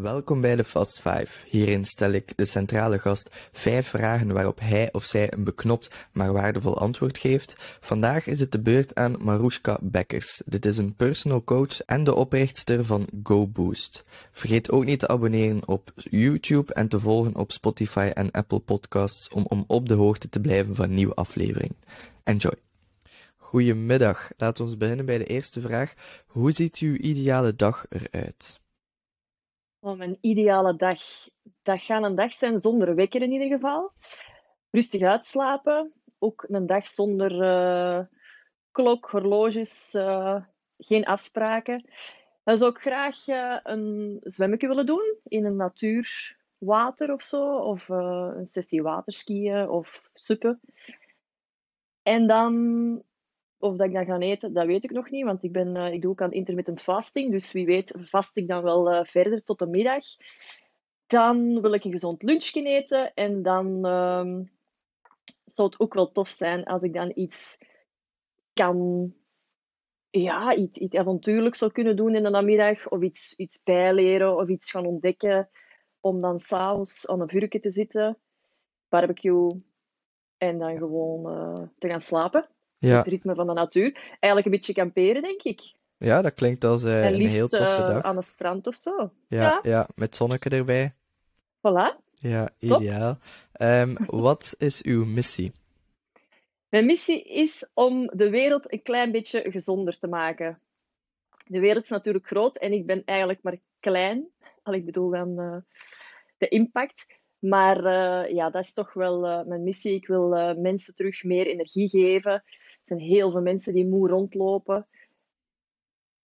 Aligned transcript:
Welkom 0.00 0.40
bij 0.40 0.56
de 0.56 0.64
Fast 0.64 1.00
5. 1.00 1.44
Hierin 1.48 1.84
stel 1.84 2.12
ik 2.12 2.36
de 2.36 2.44
centrale 2.44 2.98
gast 2.98 3.30
vijf 3.52 3.86
vragen 3.86 4.32
waarop 4.32 4.60
hij 4.60 4.92
of 4.92 5.04
zij 5.04 5.32
een 5.32 5.44
beknopt 5.44 6.06
maar 6.12 6.32
waardevol 6.32 6.78
antwoord 6.78 7.18
geeft. 7.18 7.54
Vandaag 7.80 8.26
is 8.26 8.40
het 8.40 8.52
de 8.52 8.60
beurt 8.60 8.94
aan 8.94 9.16
Marushka 9.20 9.78
Bekkers. 9.80 10.42
Dit 10.46 10.66
is 10.66 10.76
een 10.76 10.96
personal 10.96 11.44
coach 11.44 11.80
en 11.80 12.04
de 12.04 12.14
oprichtster 12.14 12.84
van 12.84 13.06
GoBoost. 13.22 14.04
Vergeet 14.30 14.70
ook 14.70 14.84
niet 14.84 14.98
te 14.98 15.08
abonneren 15.08 15.68
op 15.68 15.92
YouTube 15.94 16.74
en 16.74 16.88
te 16.88 17.00
volgen 17.00 17.36
op 17.36 17.52
Spotify 17.52 18.10
en 18.14 18.30
Apple 18.30 18.60
Podcasts 18.60 19.28
om, 19.28 19.44
om 19.48 19.64
op 19.66 19.88
de 19.88 19.94
hoogte 19.94 20.28
te 20.28 20.40
blijven 20.40 20.74
van 20.74 20.94
nieuwe 20.94 21.14
afleveringen. 21.14 21.76
Enjoy! 22.22 22.56
Goedemiddag. 23.36 24.30
Laten 24.36 24.66
we 24.66 24.76
beginnen 24.76 25.06
bij 25.06 25.18
de 25.18 25.26
eerste 25.26 25.60
vraag. 25.60 25.94
Hoe 26.26 26.50
ziet 26.50 26.78
uw 26.78 26.96
ideale 26.96 27.56
dag 27.56 27.84
eruit? 27.88 28.60
Oh, 29.84 29.96
mijn 29.96 30.18
ideale 30.20 30.76
dag. 30.76 31.00
Dat 31.62 31.82
gaat 31.82 32.02
een 32.02 32.14
dag 32.14 32.32
zijn 32.32 32.58
zonder 32.58 32.94
wekker 32.94 33.22
in 33.22 33.32
ieder 33.32 33.48
geval. 33.48 33.92
Rustig 34.70 35.02
uitslapen. 35.02 35.92
Ook 36.18 36.44
een 36.48 36.66
dag 36.66 36.88
zonder 36.88 37.32
uh, 37.32 38.04
klok, 38.70 39.10
horloges, 39.10 39.94
uh, 39.94 40.42
geen 40.78 41.04
afspraken. 41.04 41.90
Dan 42.44 42.56
zou 42.56 42.70
ik 42.70 42.78
graag 42.78 43.26
uh, 43.26 43.58
een 43.62 44.20
zwemmetje 44.22 44.68
willen 44.68 44.86
doen 44.86 45.16
in 45.24 45.44
een 45.44 45.56
natuurwater 45.56 47.12
of 47.12 47.22
zo. 47.22 47.56
Of 47.56 47.88
een 47.88 48.46
sessie 48.46 48.82
waterskiën 48.82 49.68
of 49.68 50.10
suppen. 50.14 50.60
En 52.02 52.26
dan 52.26 53.02
of 53.62 53.76
dat 53.76 53.86
ik 53.86 53.92
dan 53.92 54.04
ga 54.04 54.18
eten, 54.18 54.52
dat 54.52 54.66
weet 54.66 54.84
ik 54.84 54.90
nog 54.90 55.10
niet, 55.10 55.24
want 55.24 55.42
ik, 55.42 55.52
ben, 55.52 55.76
uh, 55.76 55.92
ik 55.92 56.02
doe 56.02 56.10
ook 56.10 56.22
aan 56.22 56.32
intermittent 56.32 56.82
fasting. 56.82 57.30
Dus 57.30 57.52
wie 57.52 57.66
weet 57.66 57.94
vast 57.98 58.36
ik 58.36 58.48
dan 58.48 58.62
wel 58.62 58.92
uh, 58.92 59.04
verder 59.04 59.44
tot 59.44 59.58
de 59.58 59.66
middag. 59.66 60.04
Dan 61.06 61.60
wil 61.60 61.72
ik 61.72 61.84
een 61.84 61.90
gezond 61.90 62.22
lunchje 62.22 62.62
eten. 62.62 63.14
En 63.14 63.42
dan 63.42 63.66
um, 63.84 64.50
zou 65.44 65.68
het 65.68 65.80
ook 65.80 65.94
wel 65.94 66.12
tof 66.12 66.28
zijn 66.28 66.64
als 66.64 66.82
ik 66.82 66.92
dan 66.92 67.12
iets 67.14 67.58
kan... 68.52 69.12
Ja, 70.10 70.54
iets, 70.54 70.78
iets 70.78 70.96
avontuurlijks 70.96 71.58
zou 71.58 71.72
kunnen 71.72 71.96
doen 71.96 72.14
in 72.14 72.22
de 72.22 72.30
namiddag. 72.30 72.88
Of 72.88 73.02
iets, 73.02 73.36
iets 73.36 73.62
bijleren 73.62 74.36
of 74.36 74.48
iets 74.48 74.70
gaan 74.70 74.86
ontdekken. 74.86 75.48
Om 76.00 76.20
dan 76.20 76.38
s'avonds 76.38 77.08
aan 77.08 77.20
een 77.20 77.28
vuurtje 77.28 77.60
te 77.60 77.70
zitten. 77.70 78.18
Barbecue. 78.88 79.62
En 80.36 80.58
dan 80.58 80.76
gewoon 80.76 81.32
uh, 81.32 81.68
te 81.78 81.88
gaan 81.88 82.00
slapen 82.00 82.51
Ja, 82.88 82.96
het 82.96 83.06
ritme 83.06 83.34
van 83.34 83.46
de 83.46 83.52
natuur. 83.52 83.92
Eigenlijk 84.20 84.44
een 84.44 84.52
beetje 84.52 84.72
kamperen, 84.72 85.22
denk 85.22 85.42
ik. 85.42 85.74
ja 85.98 86.22
dat 86.22 86.34
klinkt 86.34 86.64
als 86.64 86.82
eh, 86.84 87.06
en 87.06 87.14
een 87.14 87.28
heel 87.28 87.48
toffe 87.48 87.64
eh, 87.64 87.86
dag. 87.86 88.02
aan 88.02 88.16
het 88.16 88.24
strand 88.24 88.66
of 88.66 88.74
zo. 88.74 89.10
Ja, 89.28 89.42
ja. 89.42 89.60
ja, 89.62 89.88
met 89.94 90.16
zonneke 90.16 90.48
erbij. 90.48 90.94
Voilà. 91.56 92.00
Ja, 92.14 92.50
ideaal. 92.58 93.18
Ehm, 93.52 93.94
wat 94.26 94.54
is 94.58 94.82
uw 94.82 95.04
missie? 95.04 95.52
Mijn 96.68 96.86
missie 96.86 97.22
is 97.22 97.70
om 97.74 98.10
de 98.12 98.30
wereld 98.30 98.72
een 98.72 98.82
klein 98.82 99.12
beetje 99.12 99.50
gezonder 99.50 99.98
te 99.98 100.06
maken. 100.06 100.58
De 101.46 101.60
wereld 101.60 101.84
is 101.84 101.90
natuurlijk 101.90 102.26
groot 102.26 102.56
en 102.56 102.72
ik 102.72 102.86
ben 102.86 103.02
eigenlijk 103.04 103.42
maar 103.42 103.58
klein. 103.80 104.28
Al 104.62 104.74
ik 104.74 104.84
bedoel 104.84 105.10
dan 105.10 105.38
eh, 105.38 105.56
de 106.38 106.48
impact. 106.48 107.20
Maar 107.38 107.82
ja, 108.32 108.50
dat 108.50 108.64
is 108.64 108.72
toch 108.72 108.92
wel 108.92 109.44
mijn 109.44 109.62
missie. 109.62 109.94
Ik 109.94 110.06
wil 110.06 110.54
mensen 110.56 110.94
terug 110.94 111.24
meer 111.24 111.46
energie 111.46 111.88
geven. 111.88 112.42
Er 112.84 112.98
zijn 112.98 113.00
heel 113.00 113.30
veel 113.30 113.40
mensen 113.40 113.74
die 113.74 113.86
moe 113.86 114.08
rondlopen. 114.08 114.86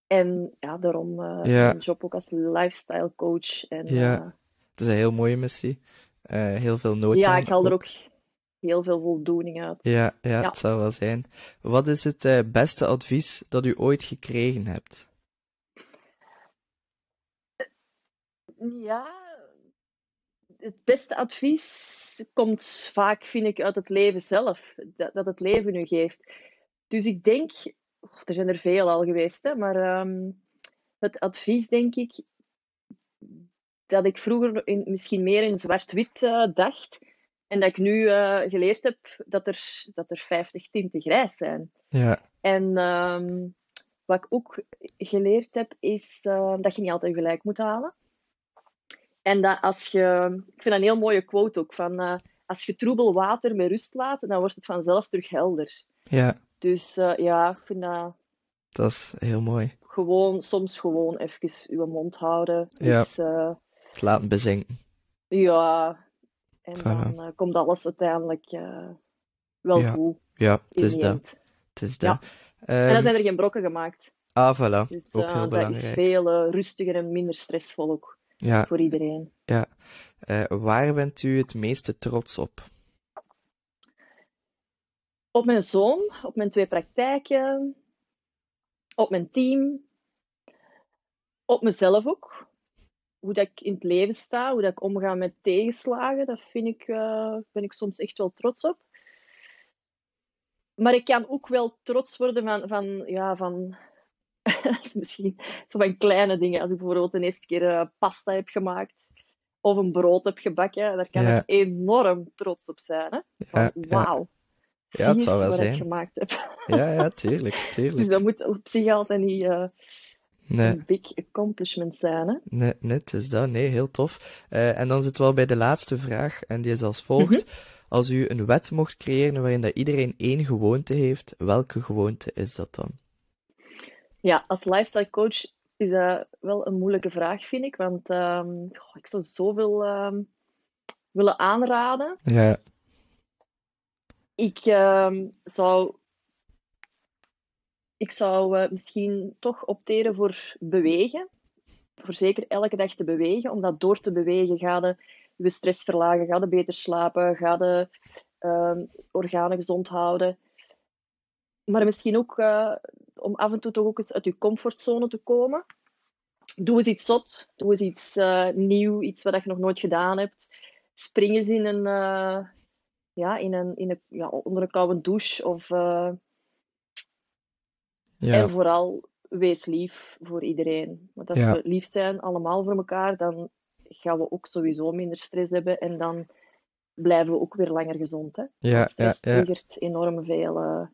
En 0.07 0.55
ja, 0.61 0.79
daarom 0.79 1.23
eh, 1.23 1.41
Ja. 1.45 1.65
mijn 1.65 1.79
job 1.79 2.05
ook 2.05 2.15
als 2.15 2.31
lifestyle 2.31 3.13
coach. 3.17 3.69
En, 3.69 3.87
Ja. 3.87 4.17
eh, 4.17 4.27
Het 4.71 4.81
is 4.81 4.87
een 4.87 4.95
heel 4.99 5.13
mooie 5.13 5.37
missie. 5.37 5.81
Eh, 6.23 6.55
heel 6.55 6.79
veel 6.79 6.97
nood 6.97 7.17
ja, 7.17 7.37
ik 7.37 7.49
haal 7.49 7.67
er 7.67 7.73
ook 7.73 7.87
heel 8.61 8.83
veel 8.83 9.01
voldoening 9.01 9.63
uit. 9.63 9.79
Ja, 9.83 10.15
ja, 10.21 10.31
Ja. 10.31 10.43
het 10.49 10.59
zal 10.59 10.79
wel 10.79 10.91
zijn. 10.91 11.25
Wat 11.61 11.87
is 11.87 12.05
het 12.05 12.53
beste 12.53 12.87
advies 12.87 13.43
dat 13.49 13.67
u 13.67 13.75
ooit 13.79 14.03
gekregen 14.03 14.67
hebt? 14.67 15.09
Ja, 18.83 19.07
het 20.59 20.85
beste 20.85 21.17
advies 21.17 22.25
komt 22.33 22.91
vaak, 22.93 23.25
vind 23.25 23.47
ik, 23.47 23.61
uit 23.61 23.75
het 23.75 23.89
leven 23.89 24.21
zelf. 24.21 24.75
Dat, 24.97 25.15
dat 25.15 25.27
het 25.27 25.41
leven 25.41 25.75
u 25.75 25.87
geeft. 25.87 26.19
Dus 26.89 27.07
ik 27.07 27.25
denk, 27.25 27.53
oh, 28.01 28.21
er 28.25 28.35
zijn 28.35 28.49
er 28.49 28.59
veel 28.59 28.91
al 28.91 29.05
geweest, 29.05 29.43
hè, 29.43 29.55
maar 29.55 29.77
ehm, 29.77 30.31
het 30.99 31.21
advies, 31.21 31.69
denk 31.69 31.95
ik, 31.95 32.21
dat 33.87 34.05
ik 34.05 34.19
vroeger 34.19 34.67
in, 34.67 34.83
misschien 34.87 35.23
meer 35.23 35.43
in 35.43 35.57
zwart-wit 35.57 36.23
eh, 36.23 36.47
dacht. 36.55 36.99
En 37.47 37.61
dat 37.61 37.69
ik 37.69 37.77
nu 37.77 38.07
eh, 38.07 38.41
geleerd 38.41 38.83
heb 38.83 38.99
dat 39.27 39.47
er, 39.47 39.85
dat 39.93 40.11
er 40.11 40.19
50 40.19 40.71
tinten 40.71 41.01
grijs 41.01 41.37
zijn. 41.37 41.73
Ja, 41.89 42.23
En 42.41 42.77
ehm, 42.77 43.47
wat 44.05 44.19
ik 44.19 44.27
ook 44.29 44.63
geleerd 44.97 45.55
heb, 45.55 45.75
is 45.81 46.19
eh, 46.23 46.55
dat 46.61 46.75
je 46.75 46.83
niet 46.83 46.91
altijd 46.91 47.15
gelijk 47.15 47.45
moet 47.45 47.59
halen. 47.59 47.95
En 49.23 49.43
dat 49.43 49.59
als 49.61 49.87
je, 49.87 50.29
ik 50.35 50.63
vind 50.63 50.65
dat 50.65 50.75
een 50.75 50.83
heel 50.83 50.99
mooie 50.99 51.23
quote 51.23 51.61
ook, 51.61 51.75
van 51.75 52.21
als 52.47 52.67
je 52.67 52.77
troebel 52.77 53.15
water 53.15 53.55
met 53.55 53.69
rust 53.69 53.95
laat, 53.95 54.21
dan 54.21 54.39
wordt 54.39 54.55
het 54.55 54.65
vanzelf 54.65 55.09
terug 55.09 55.29
helder. 55.29 55.85
ja, 56.03 56.41
Dus 56.59 56.97
eh, 56.97 57.17
ja, 57.17 57.51
ik 57.51 57.59
vind 57.65 57.81
dat 57.81 58.13
dat 58.69 58.91
is 58.91 59.15
heel 59.19 59.41
mooi. 59.41 59.77
gewoon, 59.83 60.43
soms 60.43 60.81
gewoon 60.81 61.17
even 61.17 61.49
je 61.77 61.85
mond 61.87 62.17
houden. 62.17 62.69
Ja. 62.75 63.05
Eh, 63.17 63.51
Het 63.93 64.03
laten 64.03 64.29
bezinken. 64.29 64.79
ja, 65.29 65.99
en 66.63 66.79
Voilà. 66.79 66.83
dan 66.83 67.21
eh, 67.21 67.27
komt 67.35 67.55
alles 67.55 67.85
uiteindelijk 67.85 68.45
eh, 68.47 68.89
wel 69.61 69.79
Ja. 69.79 69.91
goed 69.91 70.17
Ja, 70.35 70.61
het 70.69 70.81
is 70.83 70.97
dat. 70.99 71.41
Het 71.73 71.83
is 71.83 71.97
Ja. 71.99 72.13
dat. 72.13 72.31
En 72.61 72.85
Ehm, 72.85 72.93
dan 72.93 73.03
zijn 73.03 73.15
er 73.15 73.23
geen 73.23 73.37
brokken 73.37 73.63
gemaakt. 73.63 74.15
ah, 74.33 74.57
voilà. 74.61 74.89
Dus 74.89 75.15
Ook 75.15 75.31
heel 75.31 75.49
dat 75.49 75.71
is 75.71 75.87
veel 75.89 76.51
rustiger 76.51 76.95
en 76.95 77.13
minder 77.13 77.35
stressvol 77.35 77.91
ook 77.91 78.19
Ja, 78.37 78.67
voor 78.67 78.81
iedereen. 78.81 79.33
ja. 79.45 79.67
Waar 80.49 80.95
bent 80.95 81.23
u 81.23 81.39
het 81.39 81.55
meeste 81.55 81.99
trots 81.99 82.39
op? 82.39 82.63
Op 85.39 85.45
mijn 85.45 85.63
zoon, 85.63 86.13
op 86.23 86.37
mijn 86.37 86.51
twee 86.51 86.67
praktijken, 86.67 87.77
op 88.95 89.11
mijn 89.11 89.31
team, 89.31 89.81
op 91.45 91.63
mezelf 91.63 92.07
ook. 92.07 92.47
Hoe 93.19 93.33
dat 93.33 93.47
ik 93.47 93.61
in 93.61 93.75
het 93.75 93.83
leven 93.83 94.15
sta, 94.15 94.53
hoe 94.53 94.63
dat 94.63 94.71
ik 94.71 94.83
omga 94.83 95.15
met 95.15 95.35
tegenslagen, 95.41 96.27
dat 96.27 96.41
vind 96.41 96.67
ik, 96.67 96.83
eh, 96.89 97.37
ben 97.53 97.63
ik 97.63 97.73
soms 97.73 97.99
echt 97.99 98.19
wel 98.19 98.33
trots 98.35 98.65
op. 98.65 98.79
Maar 100.75 100.95
ik 100.95 101.05
kan 101.05 101.29
ook 101.29 101.49
wel 101.49 101.79
trots 101.83 102.17
worden 102.17 102.45
van, 102.45 102.69
van, 102.69 102.85
ja, 103.07 103.37
van 103.37 103.77
misschien 104.95 105.37
zo 105.69 105.79
van 105.79 105.97
kleine 105.97 106.39
dingen. 106.39 106.61
Als 106.61 106.71
ik 106.71 106.77
bijvoorbeeld 106.77 107.13
de 107.13 107.21
eerste 107.21 107.47
keer 107.47 107.69
eh, 107.69 107.87
pasta 107.99 108.33
heb 108.33 108.49
gemaakt 108.49 109.09
of 109.61 109.77
een 109.77 109.93
brood 109.93 110.25
heb 110.25 110.39
gebakken, 110.39 110.97
daar 110.97 111.11
kan 111.11 111.23
Ja. 111.23 111.37
ik 111.39 111.43
enorm 111.47 112.33
trots 112.35 112.69
op 112.69 112.79
zijn. 112.81 113.11
Hè? 113.15 113.17
Ja, 113.37 113.47
Van, 113.47 113.71
ja. 113.75 113.89
wauw. 114.05 114.29
Ja, 114.91 115.09
het 115.13 115.23
zou 115.23 115.39
wel 115.39 115.49
ik 115.51 115.55
zijn. 115.55 115.75
gemaakt 115.75 116.11
heb. 116.15 116.31
Ja, 116.67 116.93
ja, 116.93 117.09
tuurlijk, 117.09 117.55
Dus 117.67 117.75
tuurlijk. 117.75 118.09
dat 118.09 118.21
moet 118.23 118.47
op 118.47 118.61
zich 118.63 118.93
altijd 118.93 119.21
niet 119.21 119.43
eh, 119.43 119.65
Nee, 120.47 120.71
een 120.71 120.83
big 120.87 121.17
accomplishment 121.17 121.97
zijn. 121.97 122.29
Hè? 122.29 122.35
nee, 122.81 122.99
het 122.99 123.13
is 123.13 123.29
dat. 123.29 123.49
Nee, 123.49 123.69
heel 123.69 123.91
tof. 123.91 124.45
Eh, 124.49 124.79
en 124.79 124.89
dan 124.89 125.03
zitten 125.03 125.23
we 125.23 125.29
al 125.29 125.35
bij 125.35 125.47
de 125.47 125.57
laatste 125.57 125.99
vraag, 125.99 126.43
en 126.43 126.63
die 126.63 126.73
is 126.73 126.83
als 126.83 127.03
volgt. 127.03 127.31
Mhm. 127.31 127.55
Als 127.89 128.11
u 128.11 128.25
een 128.29 128.47
wet 128.47 128.71
mocht 128.71 128.97
creëren 128.97 129.41
waarin 129.43 129.61
dat 129.61 129.75
iedereen 129.75 130.15
één 130.17 130.45
gewoonte 130.45 130.95
heeft, 130.95 131.35
welke 131.39 131.83
gewoonte 131.83 132.31
is 132.35 132.55
dat 132.55 132.75
dan? 132.75 132.91
Ja, 134.21 134.45
als 134.47 134.65
lifestyle 134.65 135.11
coach 135.11 135.45
is 135.77 135.91
dat 135.91 136.27
wel 136.41 136.67
een 136.67 136.79
moeilijke 136.79 137.11
vraag, 137.11 137.47
vind 137.47 137.65
ik. 137.65 137.77
Want 137.77 138.11
ehm, 138.11 138.47
goh, 138.73 138.97
ik 138.97 139.07
zou 139.07 139.23
zoveel 139.23 139.85
ehm, 139.85 140.21
willen 141.11 141.39
aanraden. 141.39 142.19
Ja, 142.25 142.57
Ik 144.39 144.59
ehm, 144.59 145.29
zou, 145.45 145.97
ik 147.97 148.11
zou 148.11 148.59
eh, 148.59 148.71
misschien 148.71 149.37
toch 149.39 149.65
opteren 149.65 150.15
voor 150.15 150.57
bewegen. 150.61 151.29
Voor 151.95 152.15
zeker 152.15 152.47
elke 152.49 152.77
dag 152.77 152.95
te 152.95 153.05
bewegen. 153.05 153.51
Omdat 153.51 153.81
door 153.81 154.01
te 154.01 154.13
bewegen 154.13 154.59
ga 154.59 154.77
je 154.77 154.97
je 155.37 155.49
stress 155.49 155.83
verlagen, 155.83 156.27
ga 156.27 156.37
je 156.37 156.49
beter 156.49 156.75
slapen, 156.75 157.37
ga 157.37 157.57
je 157.59 157.89
ehm, 158.39 158.85
organen 159.11 159.57
gezond 159.57 159.89
houden. 159.89 160.39
Maar 161.65 161.85
misschien 161.85 162.17
ook 162.17 162.39
eh, 162.39 162.77
om 163.15 163.35
af 163.35 163.53
en 163.53 163.61
toe 163.61 163.73
toch 163.73 163.87
ook 163.87 163.99
eens 163.99 164.13
uit 164.13 164.25
je 164.25 164.39
comfortzone 164.39 165.09
te 165.09 165.19
komen. 165.19 165.65
Doe 166.57 166.77
eens 166.77 166.87
iets 166.87 167.05
zot, 167.05 167.53
doe 167.57 167.71
eens 167.71 167.81
iets 167.81 168.17
eh, 168.17 168.49
nieuw, 168.49 169.03
iets 169.03 169.23
wat 169.23 169.43
je 169.43 169.49
nog 169.49 169.59
nooit 169.59 169.79
gedaan 169.79 170.19
hebt. 170.19 170.57
Spring 170.93 171.37
eens 171.37 171.49
in 171.49 171.67
een, 171.67 171.87
ja, 173.19 173.37
in 173.37 173.53
een, 173.53 173.77
in 173.77 173.91
een, 173.91 174.01
ja, 174.09 174.29
onder 174.29 174.63
een 174.63 174.71
koude 174.71 175.01
douche. 175.01 175.47
Of, 175.47 175.71
eh, 175.71 176.11
ja, 178.17 178.43
En 178.43 178.51
vooral 178.51 179.09
wees 179.29 179.65
lief 179.67 180.17
voor 180.21 180.45
iedereen. 180.45 181.11
Want 181.15 181.31
als 181.31 181.39
Ja. 181.39 181.53
we 181.53 181.61
lief 181.65 181.85
zijn, 181.91 182.21
allemaal 182.21 182.65
voor 182.65 182.77
elkaar, 182.77 183.17
dan 183.17 183.49
gaan 183.89 184.19
we 184.19 184.31
ook 184.31 184.47
sowieso 184.47 184.93
minder 184.93 185.17
stress 185.19 185.51
hebben 185.51 185.79
en 185.79 185.99
dan 185.99 186.27
blijven 186.95 187.33
we 187.33 187.41
ook 187.41 187.55
weer 187.55 187.71
langer 187.71 187.95
gezond. 187.95 188.37
Hè? 188.37 188.45
Ja, 188.59 188.85
stress 188.85 189.19
ja, 189.21 189.33
triggert 189.35 189.77
enorm 189.81 190.25
veel, 190.25 190.59
eh, 190.59 190.87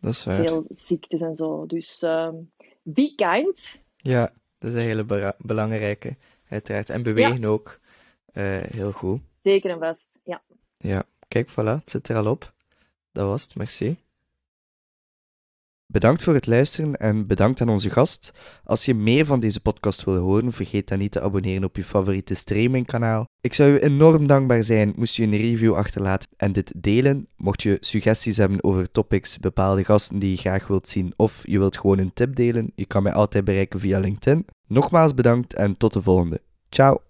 Dat 0.00 0.12
is 0.12 0.24
waar. 0.24 0.44
veel 0.44 0.64
ziektes 0.68 1.20
en 1.20 1.34
zo. 1.34 1.66
Dus 1.66 2.02
ehm, 2.02 2.34
be 2.82 3.12
kind. 3.16 3.82
Ja, 3.96 4.32
dat 4.58 4.70
is 4.70 4.76
een 4.76 4.82
hele 4.82 5.34
belangrijke, 5.38 6.16
uiteraard. 6.48 6.90
En 6.90 7.02
bewegen 7.02 7.44
ook. 7.44 7.80
Eh, 8.32 8.62
heel 8.62 8.92
goed. 8.92 9.20
Zeker 9.42 9.70
en 9.70 9.78
vast. 9.78 10.18
Ja. 10.24 10.42
Ja, 10.76 11.04
kijk, 11.30 11.50
voilà, 11.50 11.80
het 11.80 11.90
zit 11.90 12.08
er 12.08 12.16
al 12.16 12.30
op. 12.30 12.52
Dat 13.12 13.26
was 13.26 13.42
het, 13.42 13.54
merci. 13.54 13.96
Bedankt 15.86 16.22
voor 16.22 16.34
het 16.34 16.46
luisteren 16.46 16.96
en 16.96 17.26
bedankt 17.26 17.60
aan 17.60 17.68
onze 17.68 17.90
gast. 17.90 18.32
Als 18.64 18.84
je 18.84 18.94
meer 18.94 19.26
van 19.26 19.40
deze 19.40 19.60
podcast 19.60 20.04
wil 20.04 20.16
horen, 20.16 20.52
vergeet 20.52 20.88
dan 20.88 20.98
niet 20.98 21.12
te 21.12 21.20
abonneren 21.20 21.64
op 21.64 21.76
je 21.76 21.84
favoriete 21.84 22.34
streamingkanaal. 22.34 23.24
Ik 23.40 23.54
zou 23.54 23.70
je 23.70 23.82
enorm 23.82 24.26
dankbaar 24.26 24.64
zijn 24.64 24.92
moest 24.96 25.16
je 25.16 25.22
een 25.22 25.36
review 25.36 25.74
achterlaten 25.74 26.30
en 26.36 26.52
dit 26.52 26.72
delen. 26.76 27.26
Mocht 27.36 27.62
je 27.62 27.76
suggesties 27.80 28.36
hebben 28.36 28.64
over 28.64 28.90
topics, 28.90 29.38
bepaalde 29.38 29.84
gasten 29.84 30.18
die 30.18 30.30
je 30.30 30.36
graag 30.36 30.66
wilt 30.66 30.88
zien 30.88 31.12
of 31.16 31.42
je 31.46 31.58
wilt 31.58 31.78
gewoon 31.78 31.98
een 31.98 32.14
tip 32.14 32.34
delen, 32.36 32.72
je 32.74 32.86
kan 32.86 33.02
mij 33.02 33.12
altijd 33.12 33.44
bereiken 33.44 33.80
via 33.80 33.98
LinkedIn. 33.98 34.46
Nogmaals 34.66 35.14
bedankt 35.14 35.54
en 35.54 35.76
tot 35.76 35.92
de 35.92 36.02
volgende. 36.02 36.40
Ciao! 36.68 37.00